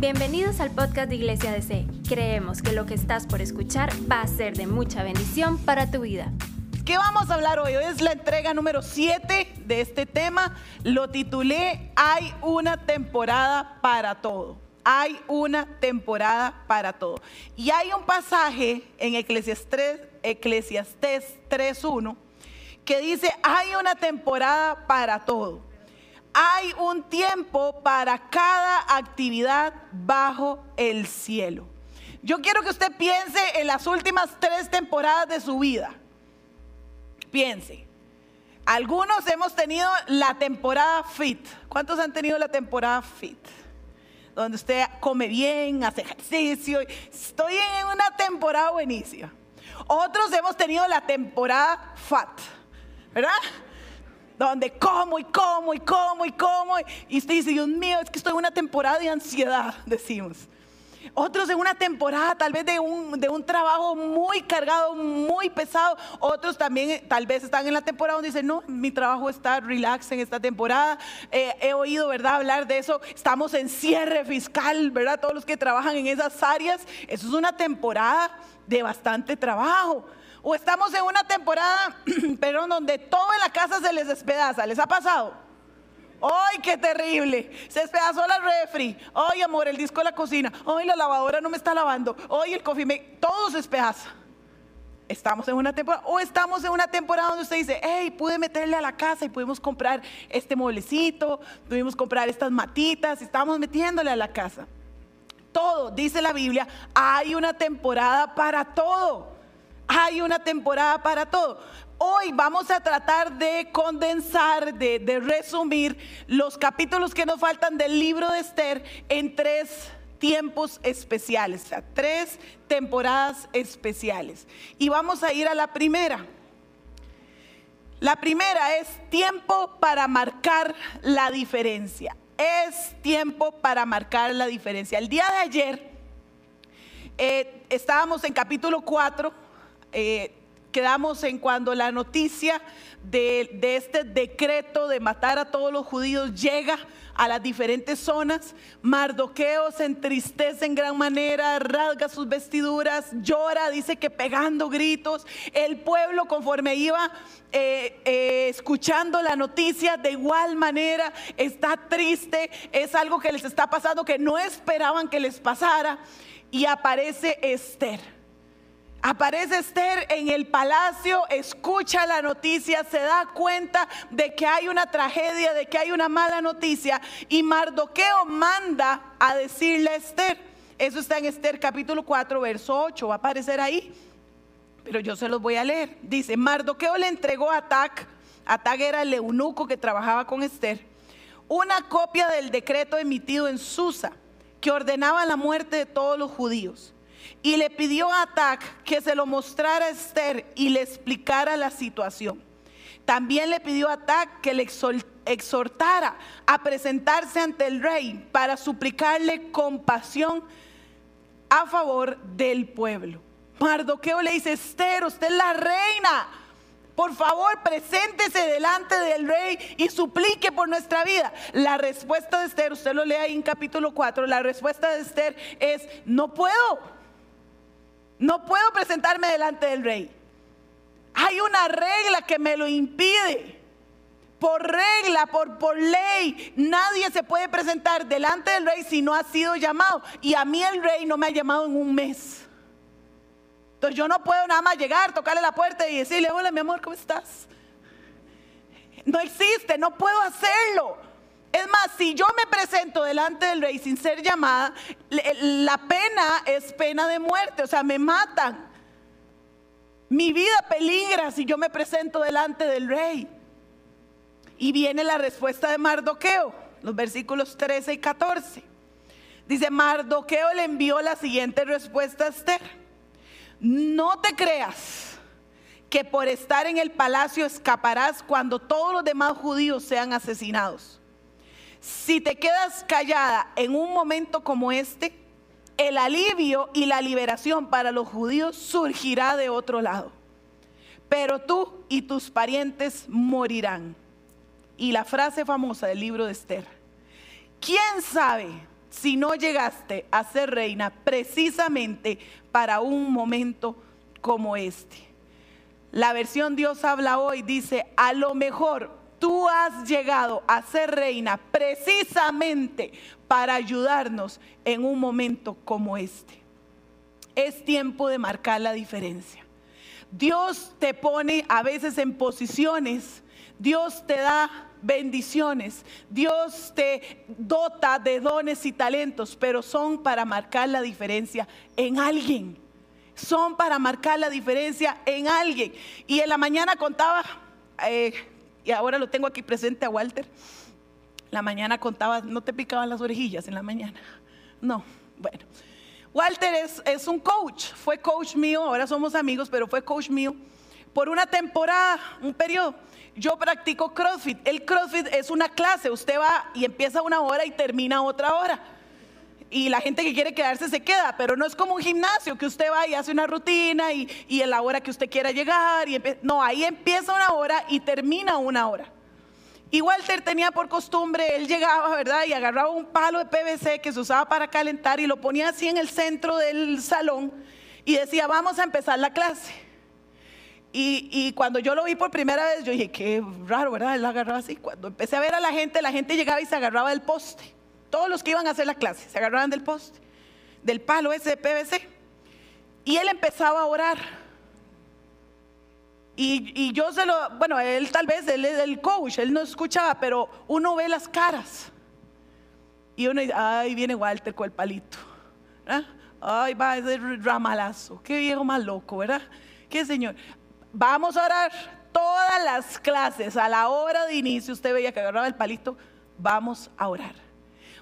[0.00, 1.84] Bienvenidos al podcast de Iglesia DC.
[2.08, 6.02] Creemos que lo que estás por escuchar va a ser de mucha bendición para tu
[6.02, 6.30] vida.
[6.86, 7.74] ¿Qué vamos a hablar hoy?
[7.74, 10.54] Hoy es la entrega número 7 de este tema.
[10.84, 14.56] Lo titulé Hay una temporada para todo.
[14.84, 17.16] Hay una temporada para todo.
[17.56, 22.14] Y hay un pasaje en Eclesiastes, Eclesiastes 3.1
[22.84, 25.67] que dice, hay una temporada para todo.
[26.40, 31.66] Hay un tiempo para cada actividad bajo el cielo.
[32.22, 35.90] Yo quiero que usted piense en las últimas tres temporadas de su vida.
[37.32, 37.88] Piense.
[38.64, 41.44] Algunos hemos tenido la temporada fit.
[41.68, 43.44] ¿Cuántos han tenido la temporada fit?
[44.36, 46.78] Donde usted come bien, hace ejercicio.
[47.12, 49.32] Estoy en una temporada buenísima.
[49.88, 52.30] Otros hemos tenido la temporada fat.
[53.12, 53.32] ¿Verdad?
[54.38, 56.74] Donde como y como y como y como.
[57.08, 60.48] Y usted dice, Dios mío, es que estoy en una temporada de ansiedad, decimos.
[61.14, 65.96] Otros en una temporada tal vez de un, de un trabajo muy cargado, muy pesado.
[66.20, 69.60] Otros también eh, tal vez están en la temporada donde dicen, no, mi trabajo está
[69.60, 70.98] relax en esta temporada.
[71.30, 73.00] Eh, he oído, ¿verdad?, hablar de eso.
[73.14, 75.18] Estamos en cierre fiscal, ¿verdad?
[75.20, 76.86] Todos los que trabajan en esas áreas.
[77.06, 78.30] Eso es una temporada
[78.66, 80.04] de bastante trabajo.
[80.42, 81.96] O estamos en una temporada,
[82.40, 84.66] perdón, donde todo en la casa se les despedaza.
[84.66, 85.34] ¿Les ha pasado?
[86.20, 87.50] ¡Ay, qué terrible!
[87.68, 88.96] Se despedazó la refri.
[89.14, 90.52] ¡Ay, amor, el disco de la cocina!
[90.66, 92.16] ¡Ay, la lavadora no me está lavando!
[92.42, 93.18] ¡Ay, el coffee make!
[93.20, 94.08] Todo se despedaza.
[95.08, 98.76] Estamos en una temporada, o estamos en una temporada donde usted dice, hey, pude meterle
[98.76, 104.16] a la casa y pudimos comprar este mueblecito, pudimos comprar estas matitas, estamos metiéndole a
[104.16, 104.66] la casa.
[105.50, 109.37] Todo, dice la Biblia, hay una temporada para todo.
[110.00, 111.58] Hay una temporada para todo.
[111.98, 118.30] Hoy vamos a tratar de condensar, de, resumir los capítulos que nos faltan del libro
[118.30, 119.90] de Esther en tres
[120.20, 124.46] tiempos especiales, o sea, tres temporadas especiales.
[124.78, 126.24] Y vamos a ir a la primera.
[127.98, 132.16] La primera es tiempo para marcar la diferencia.
[132.36, 134.96] Es tiempo para marcar la diferencia.
[134.96, 135.90] El día de ayer
[137.18, 139.47] eh, estábamos en capítulo 4
[139.92, 140.32] eh,
[140.72, 142.60] quedamos en cuando la noticia
[143.02, 146.78] de, este decreto de matar a todos los judíos llega
[147.14, 148.54] a las diferentes zonas.
[148.82, 155.26] Mardoqueo se entristece en gran manera, rasga sus vestiduras, llora, dice que pegando gritos.
[155.52, 157.10] El pueblo conforme iba
[157.50, 162.50] eh, eh, escuchando la noticia de igual manera está triste.
[162.72, 165.98] Es algo que les está pasando que no esperaban que les pasara.
[166.50, 168.17] Y aparece Esther
[169.10, 174.90] Aparece Esther en el palacio, escucha la noticia, se da cuenta de que hay una
[174.90, 180.36] tragedia, de que hay una mala noticia y Mardoqueo manda a decirle a Esther.
[180.76, 183.94] Eso está en Esther capítulo 4, verso 8, va a aparecer ahí,
[184.84, 185.96] pero yo se los voy a leer.
[186.02, 188.06] Dice, Mardoqueo le entregó a Atac,
[188.44, 190.84] Atac era el eunuco que trabajaba con Esther,
[191.48, 194.12] una copia del decreto emitido en Susa
[194.60, 196.92] que ordenaba la muerte de todos los judíos
[197.42, 201.70] y le pidió a Atac que se lo mostrara a Esther y le explicara la
[201.70, 202.42] situación.
[203.04, 204.66] También le pidió a Atac que le
[205.24, 206.16] exhortara
[206.46, 210.44] a presentarse ante el rey para suplicarle compasión
[211.48, 213.22] a favor del pueblo.
[213.58, 216.28] Mardoqueo le dice, Esther, usted es la reina.
[216.94, 221.32] Por favor, preséntese delante del rey y suplique por nuestra vida.
[221.52, 225.36] La respuesta de Esther, usted lo lee ahí en capítulo 4, la respuesta de Esther
[225.60, 226.97] es, no puedo.
[228.18, 230.10] No puedo presentarme delante del rey.
[231.14, 233.56] Hay una regla que me lo impide.
[234.38, 239.24] Por regla, por, por ley, nadie se puede presentar delante del rey si no ha
[239.24, 240.02] sido llamado.
[240.20, 242.46] Y a mí el rey no me ha llamado en un mes.
[243.74, 246.80] Entonces yo no puedo nada más llegar, tocarle la puerta y decirle, hola mi amor,
[246.80, 247.48] ¿cómo estás?
[249.04, 251.07] No existe, no puedo hacerlo.
[251.52, 254.74] Es más, si yo me presento delante del rey sin ser llamada,
[255.10, 258.68] la pena es pena de muerte, o sea, me matan.
[260.10, 263.28] Mi vida peligra si yo me presento delante del rey.
[264.58, 266.52] Y viene la respuesta de Mardoqueo,
[266.82, 268.62] los versículos 13 y 14.
[269.46, 272.60] Dice, Mardoqueo le envió la siguiente respuesta a Esther.
[273.60, 275.18] No te creas
[275.88, 280.98] que por estar en el palacio escaparás cuando todos los demás judíos sean asesinados
[281.80, 285.12] si te quedas callada en un momento como este,
[285.76, 290.12] el alivio y la liberación para los judíos surgirá de otro lado.
[291.08, 293.94] Pero tú y tus parientes morirán.
[294.76, 296.64] Y la frase famosa del libro de Esther.
[297.60, 298.48] ¿Quién sabe
[298.90, 302.18] si no llegaste a ser reina precisamente
[302.50, 303.76] para un momento
[304.20, 304.96] como este.
[305.92, 311.38] La versión Dios habla hoy dice, a lo mejor tú has llegado a ser reina
[311.50, 312.92] precisamente
[313.26, 316.42] para ayudarnos en un momento como este.
[317.34, 319.44] Es tiempo de marcar la diferencia.
[320.10, 323.22] Dios te pone a veces en posiciones,
[323.58, 325.84] Dios te da bendiciones.
[326.08, 332.56] Dios te dota de dones y talentos, pero son para marcar la diferencia en alguien.
[333.14, 335.72] Son para marcar la diferencia en alguien.
[336.06, 337.24] Y en la mañana contaba,
[337.86, 338.12] eh,
[338.68, 340.26] y ahora lo tengo aquí presente a Walter.
[341.30, 343.98] La mañana contaba, no te picaban las orejillas en la mañana.
[344.60, 344.84] No,
[345.16, 345.38] bueno.
[346.12, 350.34] Walter es, es un coach, fue coach mío, ahora somos amigos, pero fue coach mío
[350.92, 352.74] por una temporada, un periodo
[353.16, 354.46] yo practico CrossFit.
[354.46, 358.60] El CrossFit es una clase, usted va y empieza una hora y termina otra hora.
[359.50, 362.46] Y la gente que quiere quedarse se queda, pero no es como un gimnasio que
[362.46, 365.88] usted va y hace una rutina y, y en la hora que usted quiera llegar.
[365.88, 368.92] Y no, ahí empieza una hora y termina una hora.
[369.70, 372.24] Y Walter tenía por costumbre, él llegaba, ¿verdad?
[372.26, 375.68] Y agarraba un palo de PVC que se usaba para calentar y lo ponía así
[375.68, 377.32] en el centro del salón
[377.84, 379.52] y decía, vamos a empezar la clase.
[380.70, 383.96] Y, cuando yo lo vi por primera vez, yo dije, qué raro, ¿verdad?
[383.96, 384.54] Él agarraba así.
[384.54, 387.57] Cuando empecé a ver a la gente, la gente llegaba y se agarraba del poste.
[387.90, 389.98] Todos los que iban a hacer la clase se agarraban del poste,
[390.62, 391.88] del palo ese de PVC.
[392.84, 393.98] Y él empezaba a orar.
[396.16, 399.40] Y, y, yo se lo, bueno, él tal vez, él es el coach, él no
[399.40, 401.70] escuchaba, pero uno ve las caras.
[402.96, 404.98] Y uno dice, ay, viene Walter con el palito.
[406.20, 408.02] Ay, va ese ramalazo.
[408.02, 409.22] Qué viejo más loco, ¿verdad?
[409.70, 410.16] Qué señor.
[410.72, 411.52] Vamos a orar
[411.92, 414.52] todas las clases a la hora de inicio.
[414.52, 415.76] Usted veía que agarraba el palito.
[416.18, 417.27] Vamos a orar.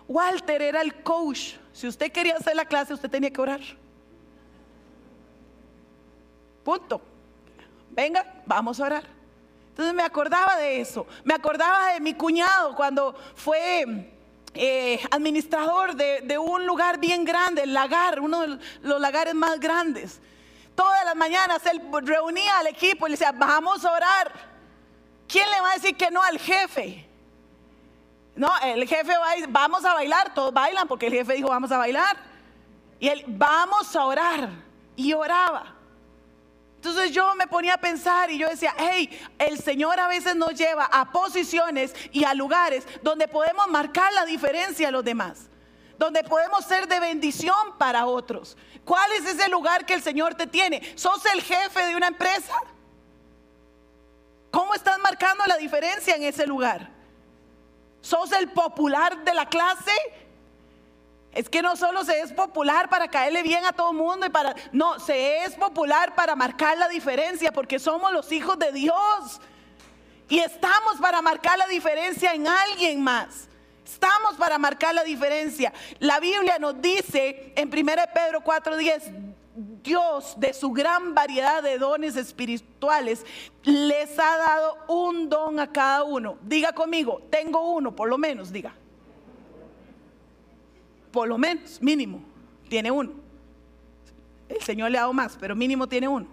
[0.09, 1.55] Walter era el coach.
[1.73, 3.61] Si usted quería hacer la clase, usted tenía que orar.
[6.65, 7.01] Punto.
[7.91, 9.05] Venga, vamos a orar.
[9.71, 11.07] Entonces me acordaba de eso.
[11.25, 14.11] Me acordaba de mi cuñado cuando fue
[14.55, 19.61] eh, administrador de, de, un lugar bien grande, el lagar, uno de los lagares más
[19.61, 20.21] grandes.
[20.75, 24.33] Todas las mañanas él reunía al equipo y le decía, vamos a orar.
[25.29, 27.07] ¿Quién le va a decir que no al jefe?
[28.37, 31.49] No, el jefe va a decir, vamos a bailar, todos bailan porque el jefe dijo,
[31.49, 32.17] vamos a bailar.
[33.01, 34.51] Y él, vamos a orar.
[34.95, 35.75] Y oraba.
[36.77, 40.55] Entonces yo me ponía a pensar y yo decía, hey, el Señor a veces nos
[40.55, 45.49] lleva a posiciones y a lugares donde podemos marcar la diferencia a los demás
[45.99, 48.57] donde podemos ser de bendición para otros.
[48.85, 50.83] ¿Cuál es ese lugar que el Señor te tiene?
[50.95, 52.55] ¿Sos el jefe de una empresa?
[54.51, 56.96] ¿Cómo estás marcando la diferencia en ese lugar?
[58.07, 59.91] ¿Sos el popular de la clase?
[61.33, 64.29] Es que no solo se es popular para caerle bien a todo el mundo y
[64.31, 69.41] para no, se es popular para marcar la diferencia porque somos los hijos de Dios.
[70.29, 73.49] Y estamos para marcar la diferencia en alguien más.
[73.85, 75.73] Estamos para marcar la diferencia.
[75.99, 79.26] La Biblia nos dice en 1 Pedro 4:10,
[79.83, 83.25] Dios de su gran variedad de dones espirituales
[83.65, 86.39] les ha dado un don a cada uno.
[86.43, 88.75] Diga conmigo, tengo uno, por lo menos, diga.
[91.11, 92.23] Por lo menos, mínimo,
[92.69, 93.13] tiene uno.
[94.49, 96.27] El Señor le ha dado más, pero mínimo tiene uno.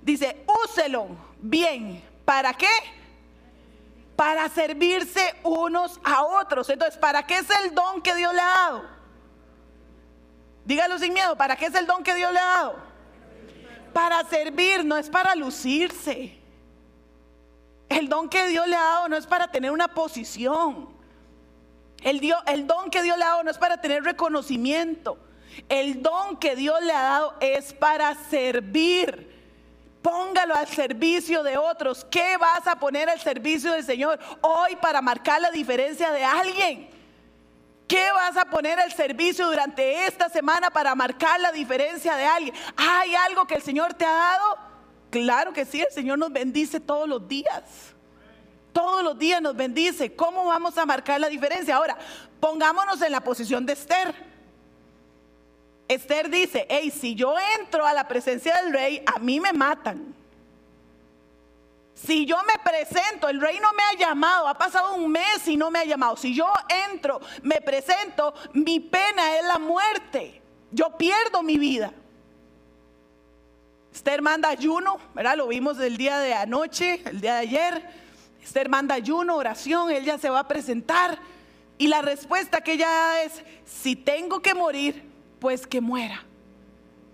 [0.00, 1.08] Dice, úselo
[1.40, 2.02] bien.
[2.24, 2.68] ¿Para qué?
[4.16, 6.68] para servirse unos a otros.
[6.68, 8.93] Entonces, ¿para qué es el don que Dios le ha dado?
[10.64, 12.76] Dígalo sin miedo, ¿para qué es el don que Dios le ha dado?
[13.92, 16.38] Para servir, no es para lucirse.
[17.88, 20.88] El don que Dios le ha dado no es para tener una posición.
[22.02, 25.18] El, don que Dios le ha dado no es para tener reconocimiento.
[25.68, 29.32] El don que Dios le ha dado es para servir
[30.02, 32.04] póngalo al servicio de otros.
[32.10, 36.93] ¿Qué vas a poner al servicio del Señor hoy para marcar la diferencia de alguien?
[37.86, 42.54] ¿Qué vas a poner al servicio durante esta semana para marcar la diferencia de alguien?
[42.76, 44.58] ¿Hay algo que el Señor te ha dado?
[45.10, 47.62] Claro que sí, el Señor nos bendice todos los días.
[48.72, 50.16] Todos los días nos bendice.
[50.16, 51.76] ¿Cómo vamos a marcar la diferencia?
[51.76, 51.96] Ahora,
[52.40, 54.14] pongámonos en la posición de Esther.
[55.86, 60.14] Esther dice, hey, si yo entro a la presencia del rey, a mí me matan.
[61.94, 65.56] Si yo me presento, el rey no me ha llamado, ha pasado un mes y
[65.56, 66.16] no me ha llamado.
[66.16, 66.52] Si yo
[66.92, 70.42] entro, me presento, mi pena es la muerte.
[70.72, 71.92] Yo pierdo mi vida.
[73.92, 75.36] Esther manda ayuno, ¿verdad?
[75.36, 77.90] Lo vimos el día de anoche, el día de ayer.
[78.42, 81.18] Esther manda ayuno, oración, él ya se va a presentar.
[81.78, 85.08] Y la respuesta que ella da es, si tengo que morir,
[85.38, 86.24] pues que muera.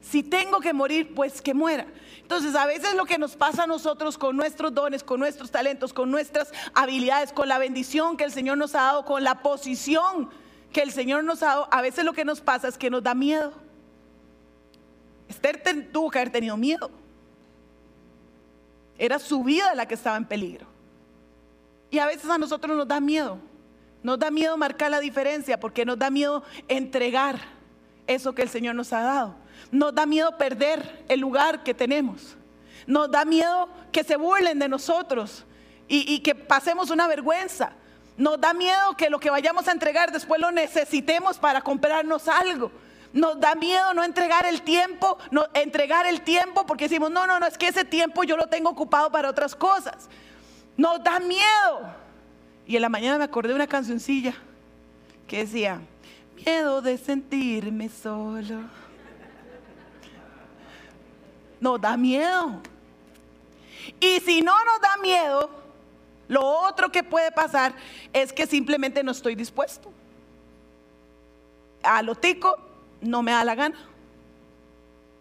[0.01, 1.87] Si tengo que morir, pues que muera.
[2.23, 5.93] Entonces, a veces lo que nos pasa a nosotros con nuestros dones, con nuestros talentos,
[5.93, 10.31] con nuestras habilidades, con la bendición que el Señor nos ha dado, con la posición
[10.73, 13.03] que el Señor nos ha dado, a veces lo que nos pasa es que nos
[13.03, 13.53] da miedo.
[15.29, 16.91] Esther tuvo que haber tenido miedo.
[18.99, 20.67] Era su vida la que estaba en peligro.
[21.91, 23.39] Y a veces a nosotros nos da miedo.
[24.03, 27.39] Nos da miedo marcar la diferencia porque nos da miedo entregar
[28.07, 29.35] eso que el Señor nos ha dado.
[29.71, 32.37] Nos da miedo perder el lugar que tenemos.
[32.87, 35.45] Nos da miedo que se burlen de nosotros
[35.89, 37.73] y, que pasemos una vergüenza.
[38.17, 42.71] Nos da miedo que lo que vayamos a entregar después lo necesitemos para comprarnos algo.
[43.13, 47.41] Nos da miedo no entregar el tiempo, no entregar el tiempo porque decimos, no, no,
[47.41, 50.09] no, es que ese tiempo yo lo tengo ocupado para otras cosas.
[50.77, 51.95] Nos da miedo.
[52.67, 54.35] Y en la mañana me acordé de una cancioncilla
[55.27, 55.81] que decía,
[56.37, 58.61] miedo de sentirme solo
[61.61, 62.61] nos da miedo.
[64.01, 65.51] Y si no nos da miedo,
[66.29, 67.75] lo otro que puede pasar
[68.13, 69.93] es que simplemente no estoy dispuesto.
[71.83, 72.57] A lo tico
[73.01, 73.79] no me da la gana.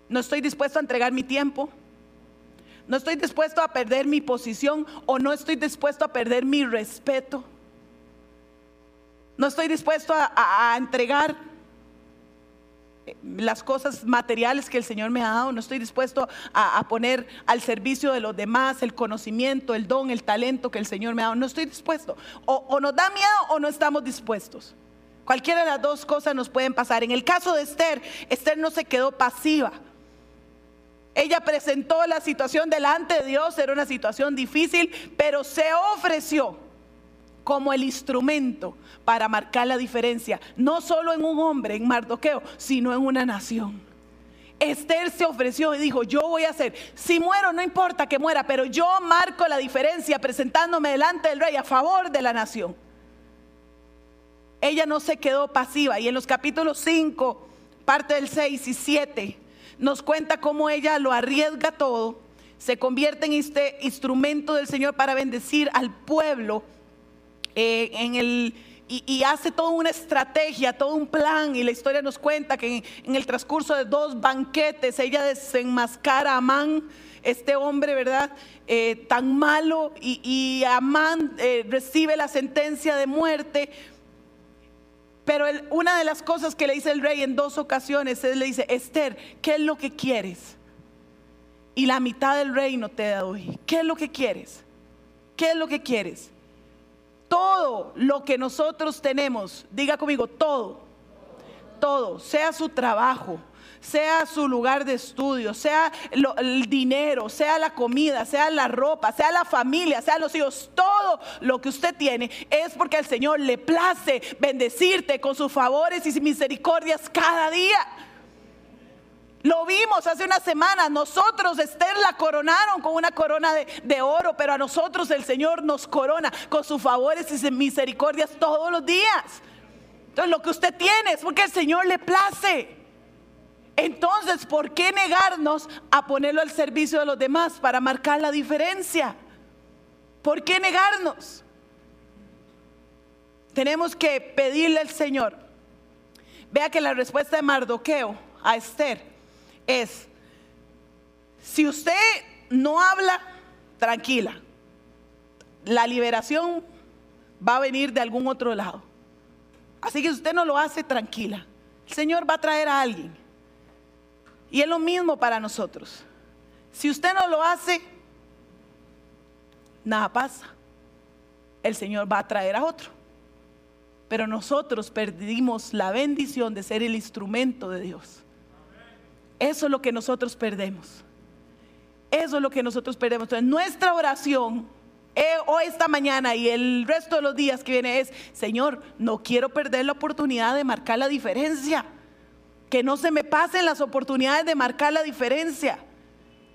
[0.07, 1.69] No estoy dispuesto a entregar mi tiempo.
[2.87, 7.43] No estoy dispuesto a perder mi posición o no estoy dispuesto a perder mi respeto.
[9.37, 11.35] No estoy dispuesto a, a entregar
[13.23, 17.61] las cosas materiales que el Señor me ha dado, no estoy dispuesto a, poner al
[17.61, 21.25] servicio de los demás el conocimiento, el don, el talento que el Señor me ha
[21.25, 22.17] dado, no estoy dispuesto.
[22.45, 24.75] O, o nos da miedo o no estamos dispuestos.
[25.25, 27.03] Cualquiera de las dos cosas nos pueden pasar.
[27.03, 29.71] En el caso de Esther, Esther no se quedó pasiva.
[31.13, 36.68] Ella presentó la situación delante de Dios, era una situación difícil, pero se ofreció
[37.49, 42.93] como el instrumento para marcar la diferencia, no solo en un hombre, en Mardoqueo, sino
[42.93, 43.81] en una nación.
[44.59, 48.45] Esther se ofreció y dijo, yo voy a hacer, si muero no importa que muera,
[48.45, 52.75] pero yo marco la diferencia presentándome delante del rey a favor de la nación.
[54.61, 57.47] Ella no se quedó pasiva y en los capítulos 5,
[57.83, 59.37] parte del 6 y 7,
[59.79, 62.19] nos cuenta cómo ella lo arriesga todo,
[62.59, 66.63] se convierte en este instrumento del Señor para bendecir al pueblo
[67.55, 68.53] eh, en el,
[68.91, 71.55] y, hace toda una estrategia, todo un plan.
[71.55, 76.37] Y la historia nos cuenta que en, el transcurso de dos banquetes ella desenmascara a
[76.37, 76.83] Amán,
[77.21, 78.31] este hombre, ¿verdad?
[78.65, 79.93] Eh, tan malo.
[80.01, 83.69] Y, Amán eh, recibe la sentencia de muerte.
[85.23, 88.45] Pero una de las cosas que le dice el rey en dos ocasiones es, le
[88.45, 90.55] dice, Esther, ¿qué es lo que quieres?
[91.75, 93.59] Y la mitad del reino te doy.
[93.67, 94.63] ¿Qué es lo que quieres?
[95.35, 96.31] ¿Qué es lo que quieres?
[97.29, 100.81] Todo lo que nosotros tenemos, diga conmigo, todo,
[101.79, 103.39] todo, sea su trabajo,
[103.79, 109.31] sea su lugar de estudio, sea el dinero, sea la comida, sea la ropa, sea
[109.31, 113.57] la familia, sea los hijos, todo lo que usted tiene es porque al Señor le
[113.57, 117.77] place bendecirte con sus favores y misericordias cada día.
[119.41, 120.89] Lo vimos hace una semana.
[120.89, 125.87] Nosotros, Esther, la coronaron con una corona de, oro, pero a nosotros el Señor nos
[125.87, 129.41] corona con sus favores y sus misericordias todos los días.
[130.09, 132.75] Entonces, lo que usted tiene es porque el Señor le place.
[133.77, 139.15] Entonces, ¿por qué negarnos a ponerlo al servicio de los demás para marcar la diferencia?
[140.21, 141.45] ¿Por qué negarnos?
[143.53, 145.37] Tenemos que pedirle al Señor.
[146.51, 149.08] Vea que la respuesta de Mardoqueo a Esther
[149.69, 150.07] es,
[151.43, 151.93] si usted
[152.49, 153.21] no habla,
[153.77, 154.39] tranquila,
[155.63, 156.63] la liberación
[157.47, 158.81] va a venir de algún otro lado.
[159.79, 161.45] Así que si usted no lo hace, tranquila.
[161.87, 163.15] El Señor va a traer a alguien.
[164.51, 166.03] Y es lo mismo para nosotros.
[166.71, 167.81] Si usted no lo hace,
[169.85, 170.47] nada pasa.
[171.61, 172.89] El Señor va a traer a otro.
[174.07, 178.23] Pero nosotros perdimos la bendición de ser el instrumento de Dios.
[179.39, 181.03] Eso es lo que nosotros perdemos.
[182.11, 183.25] Eso es lo que nosotros perdemos.
[183.25, 184.67] Entonces, nuestra oración
[185.15, 189.21] eh, hoy, esta mañana y el resto de los días que viene es, Señor, no
[189.21, 191.83] quiero perder la oportunidad de marcar la diferencia.
[192.69, 195.79] Que no se me pasen las oportunidades de marcar la diferencia.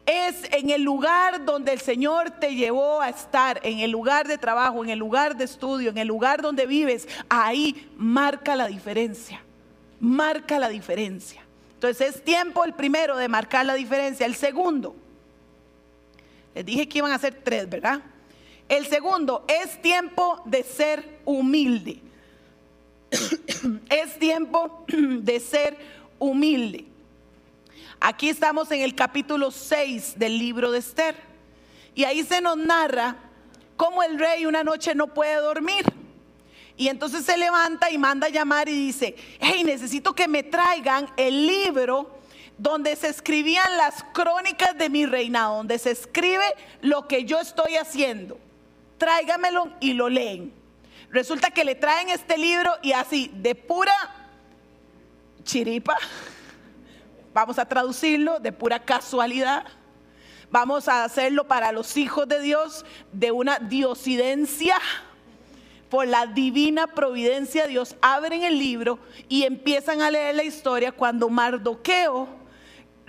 [0.06, 4.38] Es en el lugar donde el Señor te llevó a estar, en el lugar de
[4.38, 7.06] trabajo, en el lugar de estudio, en el lugar donde vives.
[7.28, 9.42] Ahí marca la diferencia.
[10.00, 11.43] Marca la diferencia.
[11.86, 14.24] Entonces es tiempo el primero de marcar la diferencia.
[14.24, 14.96] El segundo,
[16.54, 18.00] les dije que iban a ser tres, ¿verdad?
[18.70, 22.00] El segundo es tiempo de ser humilde.
[23.90, 25.76] es tiempo de ser
[26.18, 26.86] humilde.
[28.00, 31.16] Aquí estamos en el capítulo 6 del libro de Esther.
[31.94, 33.16] Y ahí se nos narra
[33.76, 35.84] cómo el rey una noche no puede dormir.
[36.76, 41.08] Y entonces se levanta y manda a llamar y dice, hey, necesito que me traigan
[41.16, 42.18] el libro
[42.58, 46.44] donde se escribían las crónicas de mi reinado, donde se escribe
[46.80, 48.38] lo que yo estoy haciendo.
[48.98, 50.52] Tráigamelo y lo leen.
[51.10, 53.94] Resulta que le traen este libro y así, de pura
[55.44, 55.96] chiripa,
[57.34, 59.64] vamos a traducirlo, de pura casualidad,
[60.50, 64.76] vamos a hacerlo para los hijos de Dios, de una diosidencia
[65.88, 68.98] por la divina providencia Dios, abren el libro
[69.28, 72.28] y empiezan a leer la historia cuando Mardoqueo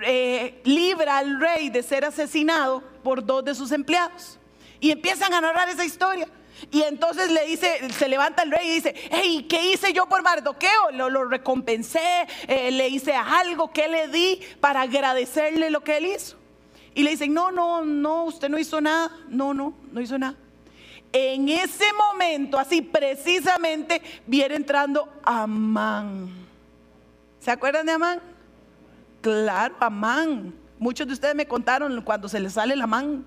[0.01, 4.39] eh, libra al rey de ser asesinado por dos de sus empleados.
[4.79, 6.27] Y empiezan a narrar esa historia.
[6.72, 10.22] Y entonces le dice, se levanta el rey y dice, hey, ¿qué hice yo por
[10.22, 10.91] Mardoqueo?
[10.94, 16.05] Lo, lo recompensé, eh, le hice algo, ¿qué le di para agradecerle lo que él
[16.05, 16.38] hizo?
[16.94, 20.38] Y le dicen, no, no, no, usted no hizo nada, no, no, no hizo nada.
[21.17, 26.29] En ese momento, así precisamente, viene entrando Amán.
[27.39, 28.19] ¿Se acuerdan de Amán?
[29.22, 30.53] Claro, Amán.
[30.77, 33.24] Muchos de ustedes me contaron cuando se les sale la Amán.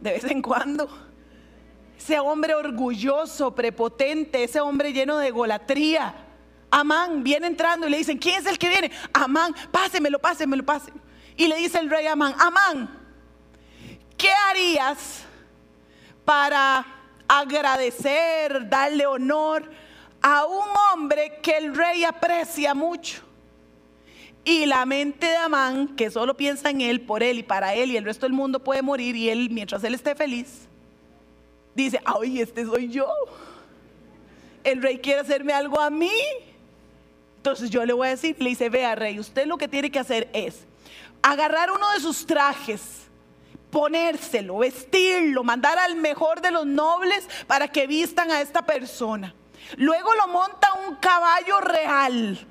[0.00, 0.88] De vez en cuando
[1.96, 6.16] ese hombre orgulloso, prepotente, ese hombre lleno de golatría.
[6.68, 8.90] Amán viene entrando y le dicen, ¿quién es el que viene?
[9.12, 11.00] Amán, pásemelo, pásemelo, pásemelo.
[11.36, 12.90] Y le dice el rey Amán, Amán,
[14.16, 15.28] ¿qué harías
[16.24, 16.86] para
[17.28, 19.70] agradecer, darle honor
[20.22, 23.22] a un hombre que el rey aprecia mucho?
[24.44, 27.90] Y la mente de Amán, que solo piensa en él, por él y para él,
[27.90, 30.68] y el resto del mundo puede morir, y él, mientras él esté feliz,
[31.74, 33.08] dice, ay, este soy yo.
[34.62, 36.12] El rey quiere hacerme algo a mí.
[37.38, 39.98] Entonces yo le voy a decir, le dice, vea rey, usted lo que tiene que
[39.98, 40.66] hacer es
[41.22, 43.08] agarrar uno de sus trajes,
[43.74, 49.34] ponérselo, vestirlo, mandar al mejor de los nobles para que vistan a esta persona.
[49.76, 52.46] Luego lo monta un caballo real,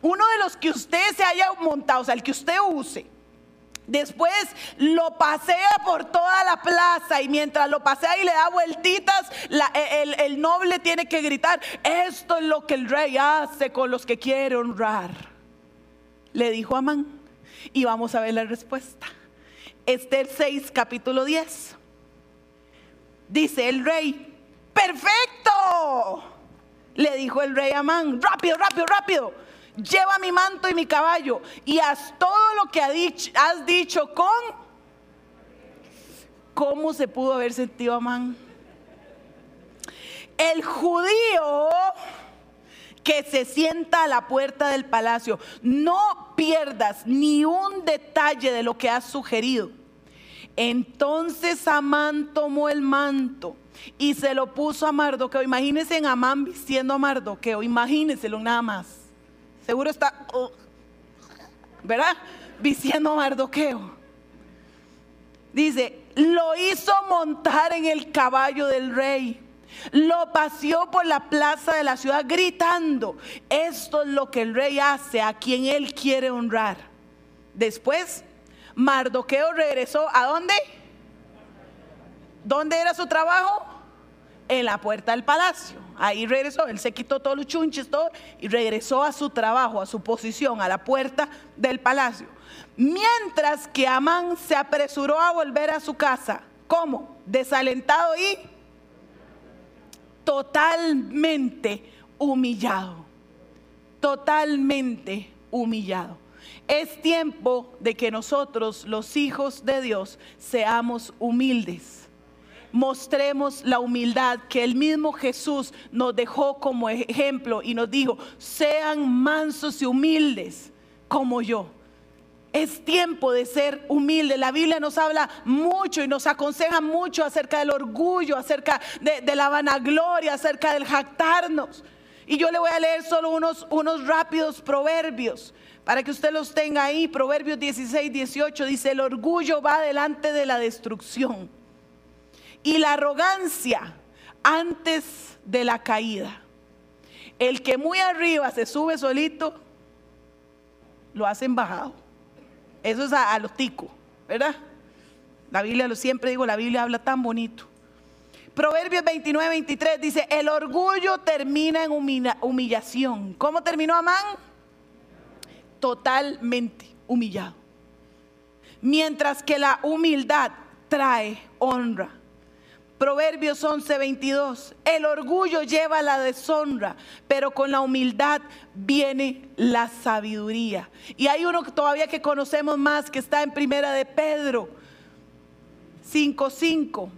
[0.00, 3.04] uno de los que usted se haya montado, o sea, el que usted use
[3.90, 4.32] Después
[4.78, 9.28] lo pasea por toda la plaza y mientras lo pasea y le da vueltitas,
[9.74, 13.90] e, el, el, noble tiene que gritar, esto es lo que el rey hace con
[13.90, 15.10] los que quiere honrar.
[16.32, 17.04] Le dijo Amán.
[17.72, 19.08] Y vamos a ver la respuesta.
[19.92, 21.76] Esther 6, capítulo 10.
[23.28, 24.34] Dice el rey,
[24.72, 26.22] perfecto.
[26.94, 31.78] Le dijo el rey Amán, rápido, rápido, rápido lleva mi manto y mi caballo y
[31.78, 34.70] haz todo lo que has dicho con...
[36.54, 38.36] ¿Cómo se pudo haber sentido Amán?
[40.36, 41.68] El judío
[43.02, 48.76] que se sienta a la puerta del palacio, no pierdas ni un detalle de lo
[48.76, 49.70] que has sugerido.
[50.56, 53.56] Entonces Amán tomó el manto
[53.98, 55.42] y se lo puso a Mardoqueo.
[55.42, 58.86] Imagínense en Amán vistiendo a Mardoqueo, imagínenselo nada más.
[59.64, 60.50] Seguro está, oh,
[61.82, 62.16] ¿verdad?
[62.60, 63.92] Diciendo Mardoqueo.
[65.52, 69.40] Dice, lo hizo montar en el caballo del rey.
[69.92, 73.16] Lo paseó por la plaza de la ciudad gritando,
[73.48, 76.76] esto es lo que el rey hace a quien él quiere honrar.
[77.54, 78.24] Después,
[78.74, 80.54] Mardoqueo regresó a dónde?
[82.44, 83.64] ¿Dónde era su trabajo?
[84.48, 85.78] En la puerta del palacio.
[85.96, 87.88] Ahí regresó, él se quitó todos los chunches,
[88.40, 92.26] y regresó a su trabajo, a su posición, a la puerta del palacio.
[92.76, 96.40] Mientras que Amán se apresuró a volver a su casa.
[96.66, 97.16] ¿Cómo?
[97.26, 98.38] Desalentado y
[100.24, 103.04] totalmente humillado.
[104.00, 106.16] Totalmente humillado.
[106.70, 112.08] Es tiempo de que nosotros, los hijos de Dios, seamos humildes
[112.72, 119.08] mostremos la humildad que el mismo Jesús nos dejó como ejemplo y nos dijo, sean
[119.08, 120.72] mansos y humildes
[121.08, 121.66] como yo.
[122.52, 124.36] Es tiempo de ser humilde.
[124.36, 129.48] La Biblia nos habla mucho y nos aconseja mucho acerca del orgullo, acerca de, la
[129.48, 131.84] vanagloria, acerca del jactarnos.
[132.26, 135.54] Y yo le voy a leer solo unos, unos rápidos proverbios
[135.90, 137.08] para que usted los tenga ahí.
[137.08, 141.50] Proverbios 16, 18 dice, el orgullo va delante de la destrucción
[142.62, 143.96] y la arrogancia
[144.44, 146.42] antes de la caída.
[147.40, 149.52] El que muy arriba se sube solito,
[151.12, 151.92] lo hacen bajado.
[152.84, 153.90] Eso es a, los ticos,
[154.28, 154.54] ¿verdad?
[155.50, 157.66] La Biblia, lo siempre digo, la Biblia habla tan bonito.
[158.54, 163.34] Proverbios 29, 23 dice, el orgullo termina en humillación.
[163.34, 164.49] ¿Cómo terminó Amán?
[165.80, 167.54] Totalmente humillado.
[168.80, 170.52] Mientras que la humildad
[170.88, 172.10] trae honra.
[172.98, 174.74] Proverbios 11, 22.
[174.84, 178.42] El orgullo lleva la deshonra, pero con la humildad
[178.74, 180.90] viene la sabiduría.
[181.16, 184.68] Y hay uno todavía que conocemos más que está en primera de Pedro
[186.02, 187.10] 5, 5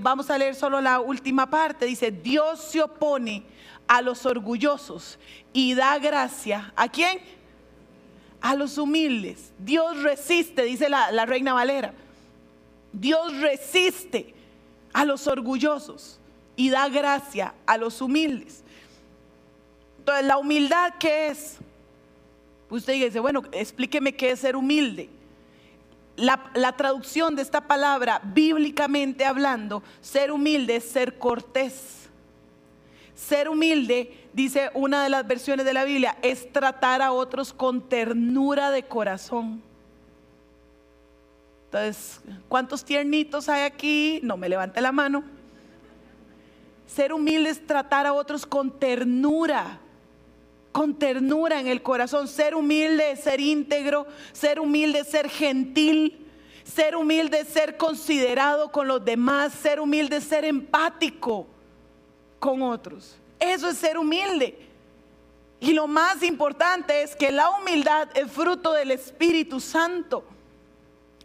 [0.00, 3.44] vamos a leer solo la última parte, dice, Dios se opone
[3.88, 5.18] a los orgullosos
[5.52, 6.72] y da gracia.
[6.76, 7.18] ¿A quién?
[8.40, 9.52] A los humildes.
[9.58, 11.94] Dios resiste, dice la, la reina Valera.
[12.92, 14.34] Dios resiste
[14.92, 16.20] a los orgullosos
[16.54, 18.62] y da gracia a los humildes.
[19.98, 21.56] Entonces, la humildad, ¿qué es?
[22.70, 25.10] Usted dice, bueno, explíqueme qué es ser humilde
[26.18, 31.97] la, traducción de esta palabra, bíblicamente hablando, ser humilde es ser cortés.
[33.18, 37.88] Ser humilde, dice una de las versiones de la Biblia, es tratar a otros con
[37.88, 39.60] ternura de corazón.
[41.64, 44.20] Entonces, ¿cuántos tiernitos hay aquí?
[44.22, 45.24] No me levante la mano.
[46.86, 49.80] Ser humilde es tratar a otros con ternura,
[50.70, 52.28] con ternura en el corazón.
[52.28, 56.24] Ser humilde ser íntegro, ser humilde ser gentil,
[56.62, 61.48] ser humilde ser considerado con los demás, ser humilde ser empático
[62.38, 63.16] con otros.
[63.38, 64.68] Eso es ser humilde.
[65.60, 70.24] Y lo más importante es que la humildad es fruto del Espíritu Santo.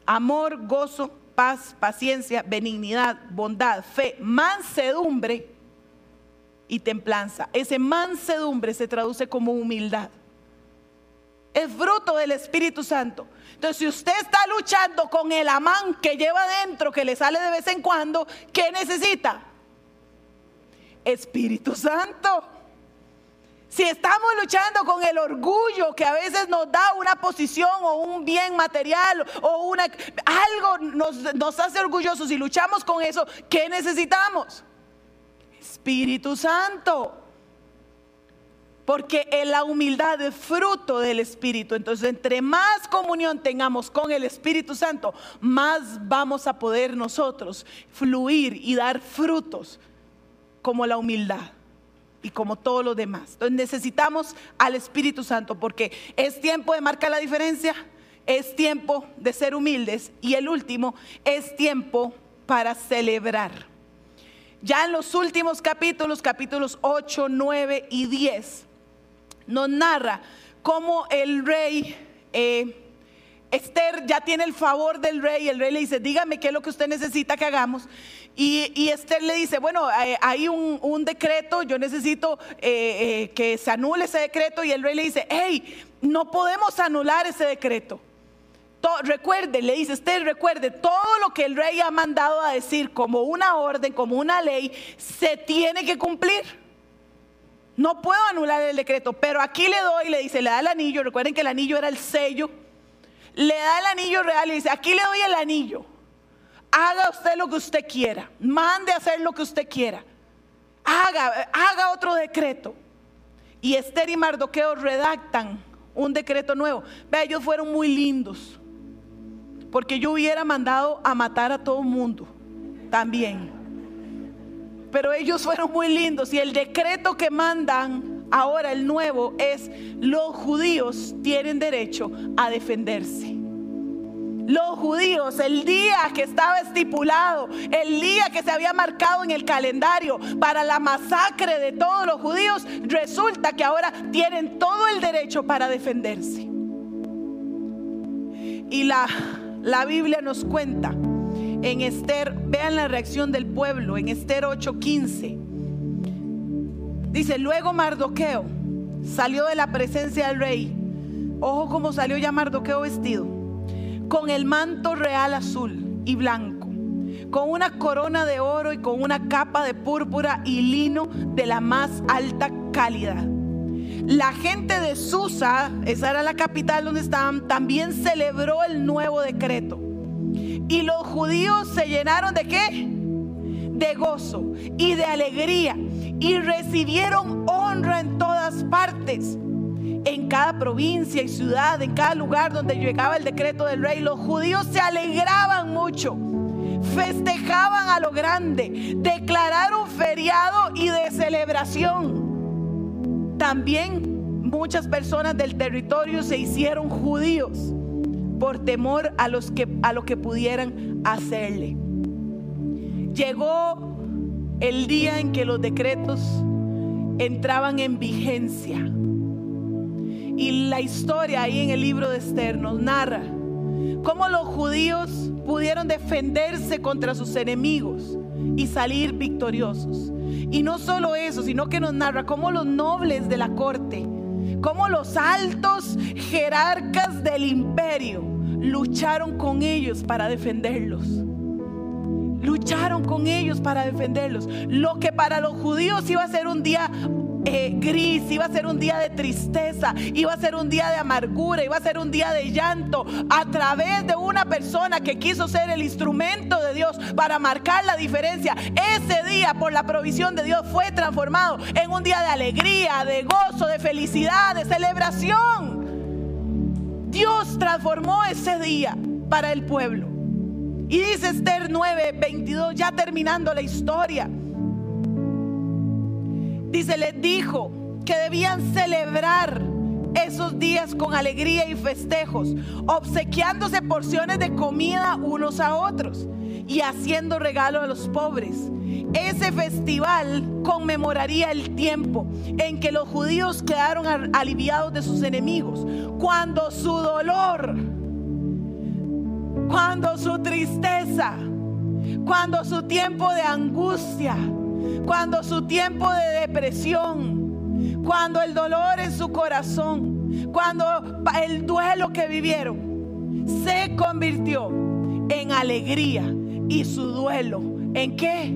[0.05, 5.47] Amor, gozo, paz, paciencia, benignidad, bondad, fe, mansedumbre
[6.67, 7.49] y templanza.
[7.53, 10.09] Ese mansedumbre se traduce como humildad.
[11.53, 13.27] Es fruto del Espíritu Santo.
[13.53, 17.51] Entonces, si usted está luchando con el amán que lleva dentro, que le sale de
[17.51, 19.52] vez en cuando, ¿qué necesita?
[21.05, 22.43] Espíritu Santo.
[23.73, 28.23] Si estamos luchando con el orgullo que a veces nos da una posición o un
[28.23, 29.85] bien material o una,
[30.25, 34.63] algo nos, nos hace orgullosos y luchamos con eso, ¿qué necesitamos?
[35.59, 37.17] Espíritu Santo.
[38.85, 41.73] Porque la humildad es fruto del Espíritu.
[41.73, 48.53] Entonces, entre más comunión tengamos con el Espíritu Santo, más vamos a poder nosotros fluir
[48.53, 49.79] y dar frutos
[50.63, 51.51] como la humildad
[52.23, 53.33] y como todo lo demás.
[53.33, 57.75] Entonces, necesitamos al Espíritu Santo porque es tiempo de marcar la diferencia,
[58.25, 60.95] es tiempo de ser humildes y el último
[61.25, 62.15] es tiempo
[62.47, 63.67] para celebrar.
[64.63, 68.65] Ya en los últimos capítulos, capítulos 8, 9 y 10,
[69.45, 70.21] nos narra
[70.63, 71.95] cómo el rey...
[72.31, 72.79] Eh,
[73.53, 76.61] Esther ya tiene el favor del rey el rey le dice, dígame qué es lo
[76.61, 77.87] que usted necesita que hagamos.
[78.35, 84.05] Y, Esther le dice, bueno, eh, hay un, decreto, yo necesito eh, que se anule
[84.05, 84.63] ese decreto.
[84.63, 87.99] Y el rey le dice, hey, no podemos anular ese decreto
[89.03, 93.21] recuerde, le dice usted, recuerde, todo lo que el rey ha mandado a decir como
[93.21, 96.43] una orden, como una ley, se tiene que cumplir.
[97.75, 101.01] No puedo anular el decreto, pero aquí le doy, le dice, le da el anillo,
[101.01, 102.49] recuerden que el anillo era el sello,
[103.35, 105.85] le da el anillo real y dice, aquí le doy el anillo,
[106.71, 110.03] haga usted lo que usted quiera, mande a hacer lo que usted quiera,
[110.83, 112.75] haga, haga otro decreto.
[113.61, 115.63] Y Esther y Mardoqueo redactan
[115.95, 116.83] un decreto nuevo.
[117.09, 118.59] Vea, ellos fueron muy lindos
[119.73, 122.27] porque yo hubiera mandado a matar a todo el mundo
[122.91, 123.51] también.
[124.91, 129.69] Pero ellos fueron muy lindos y el decreto que mandan ahora, el nuevo, es
[129.99, 133.35] los judíos tienen derecho a defenderse.
[134.45, 139.45] Los judíos, el día que estaba estipulado, el día que se había marcado en el
[139.45, 145.43] calendario para la masacre de todos los judíos, resulta que ahora tienen todo el derecho
[145.43, 146.41] para defenderse.
[148.69, 149.07] Y la
[149.63, 155.52] la Biblia nos cuenta en Esther, vean la reacción del pueblo en Esther 8:15.
[157.13, 158.43] Dice, luego Mardoqueo
[159.05, 160.75] salió de la presencia del rey.
[161.39, 163.25] Ojo cómo salió ya Mardoqueo vestido.
[164.09, 166.67] Con el manto real azul y blanco.
[167.31, 171.61] Con una corona de oro y con una capa de púrpura y lino de la
[171.61, 173.25] más alta calidad
[174.05, 179.79] la gente de Susa, esa era la capital donde estaban, también celebró el nuevo decreto.
[180.67, 182.87] Y los judíos se llenaron de qué?
[183.71, 185.77] De gozo y de alegría.
[186.19, 189.37] Y recibieron honra en todas partes.
[190.05, 194.19] En cada provincia y ciudad, en cada lugar donde llegaba el decreto del rey, los
[194.19, 196.17] judíos se alegraban mucho
[196.83, 202.23] festejaban a lo grande, declararon feriado y de celebración.
[203.37, 207.73] También muchas personas del territorio se hicieron judíos
[208.39, 211.77] por temor a, los que, a lo que pudieran hacerle.
[213.13, 213.92] Llegó
[214.63, 216.21] el día en que los decretos
[217.19, 218.77] entraban en vigencia.
[220.37, 223.23] Y la historia ahí en el libro de Esther nos narra
[224.05, 228.17] cómo los judíos pudieron defenderse contra sus enemigos
[228.55, 230.13] y salir victoriosos.
[230.49, 234.07] Y no solo eso, sino que nos narra cómo los nobles de la corte,
[234.61, 238.21] cómo los altos jerarcas del imperio
[238.61, 241.25] lucharon con ellos para defenderlos.
[242.43, 244.47] Lucharon con ellos para defenderlos.
[244.67, 246.91] Lo que para los judíos iba a ser un día
[247.45, 250.95] eh, gris, iba a ser un día de tristeza, iba a ser un día de
[250.95, 255.47] amargura, iba a ser un día de llanto, a través de una persona que quiso
[255.47, 258.55] ser el instrumento de Dios para marcar la diferencia.
[258.95, 263.23] Ese día, por la provisión de Dios, fue transformado en un día de alegría, de
[263.23, 265.83] gozo, de felicidad, de celebración.
[267.09, 268.97] Dios transformó ese día
[269.29, 270.12] para el pueblo.
[270.89, 274.29] Y dice Esther 9, 22, ya terminando la historia.
[276.69, 277.71] Dice, les dijo
[278.05, 279.61] que debían celebrar
[280.15, 282.49] esos días con alegría y festejos,
[282.87, 286.27] obsequiándose porciones de comida unos a otros
[286.67, 288.71] y haciendo regalo a los pobres.
[289.13, 295.85] Ese festival conmemoraría el tiempo en que los judíos quedaron aliviados de sus enemigos,
[296.19, 297.75] cuando su dolor,
[299.73, 301.33] cuando su tristeza,
[302.27, 304.37] cuando su tiempo de angustia,
[305.03, 310.85] cuando su tiempo de depresión, cuando el dolor en su corazón, cuando
[311.43, 314.69] el duelo que vivieron se convirtió
[315.29, 316.23] en alegría
[316.69, 317.59] y su duelo
[317.95, 318.55] en qué?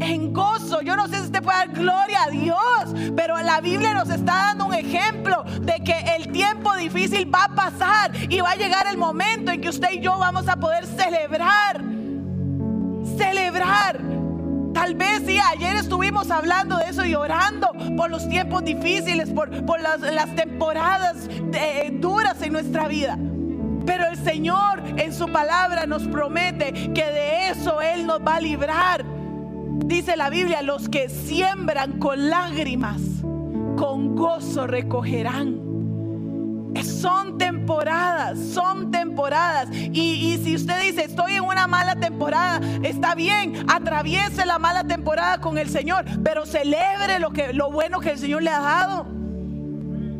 [0.00, 0.80] En gozo.
[0.82, 4.32] Yo no sé si usted puede dar gloria a Dios, pero la Biblia nos está
[4.32, 8.86] dando un ejemplo de que el tiempo difícil va a pasar y va a llegar
[8.86, 11.82] el momento en que usted y yo vamos a poder celebrar.
[13.16, 14.20] Celebrar
[14.72, 19.50] Tal vez sí, ayer estuvimos hablando de eso y orando por los tiempos difíciles, por,
[19.80, 23.18] las, temporadas eh, duras en nuestra vida.
[23.84, 28.40] Pero el Señor en su palabra nos promete que de eso Él nos va a
[28.40, 29.04] librar.
[29.84, 33.00] Dice la Biblia, los que siembran con lágrimas,
[33.76, 35.70] con gozo recogerán.
[36.82, 39.68] Son temporadas, son temporadas.
[39.72, 45.40] Y, si usted dice, estoy en una mala temporada, está bien, atraviese la mala temporada
[45.40, 49.06] con el Señor, pero celebre lo, que, lo bueno que el Señor le ha dado.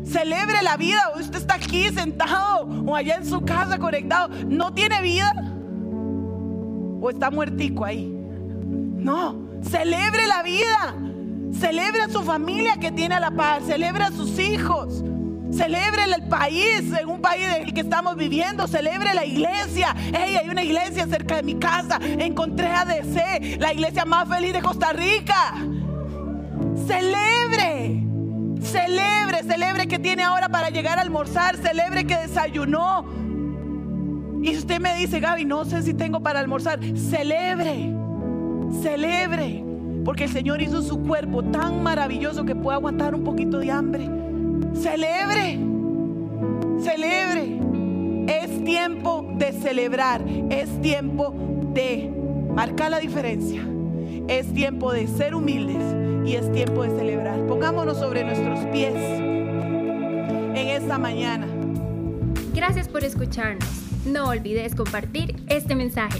[0.03, 1.11] Celebre la vida.
[1.17, 4.29] Usted está aquí sentado o allá en su casa conectado.
[4.47, 5.31] ¿No tiene vida?
[7.01, 8.05] ¿O está muertico ahí?
[8.07, 10.95] No, celebre la vida.
[11.59, 13.63] Celebre a su familia que tiene la paz.
[13.65, 15.03] Celebre a sus hijos.
[15.51, 18.67] Celebre el país, en un país en el que estamos viviendo.
[18.67, 19.93] Celebre la iglesia.
[20.13, 21.99] Hey, hay una iglesia cerca de mi casa.
[22.01, 25.55] Encontré a DC, la iglesia más feliz de Costa Rica.
[26.87, 28.03] Celebre.
[28.61, 31.57] Celebre, celebre que tiene ahora para llegar a almorzar.
[31.57, 33.05] Celebre que desayunó.
[34.41, 36.79] Y usted me dice, Gaby, no sé si tengo para almorzar.
[36.95, 38.00] Celebre.
[38.81, 39.63] Celebre.
[40.05, 44.09] Porque el Señor hizo su cuerpo tan maravilloso que puede aguantar un poquito de hambre.
[44.73, 45.59] Celebre,
[46.81, 47.59] celebre.
[48.27, 51.35] Es tiempo de celebrar, es tiempo
[51.73, 52.11] de
[52.55, 53.61] marcar la diferencia.
[54.27, 55.83] Es tiempo de ser humildes
[56.25, 57.45] y es tiempo de celebrar.
[57.47, 61.47] Pongámonos sobre nuestros pies en esta mañana.
[62.53, 63.69] Gracias por escucharnos.
[64.05, 66.19] No olvides compartir este mensaje.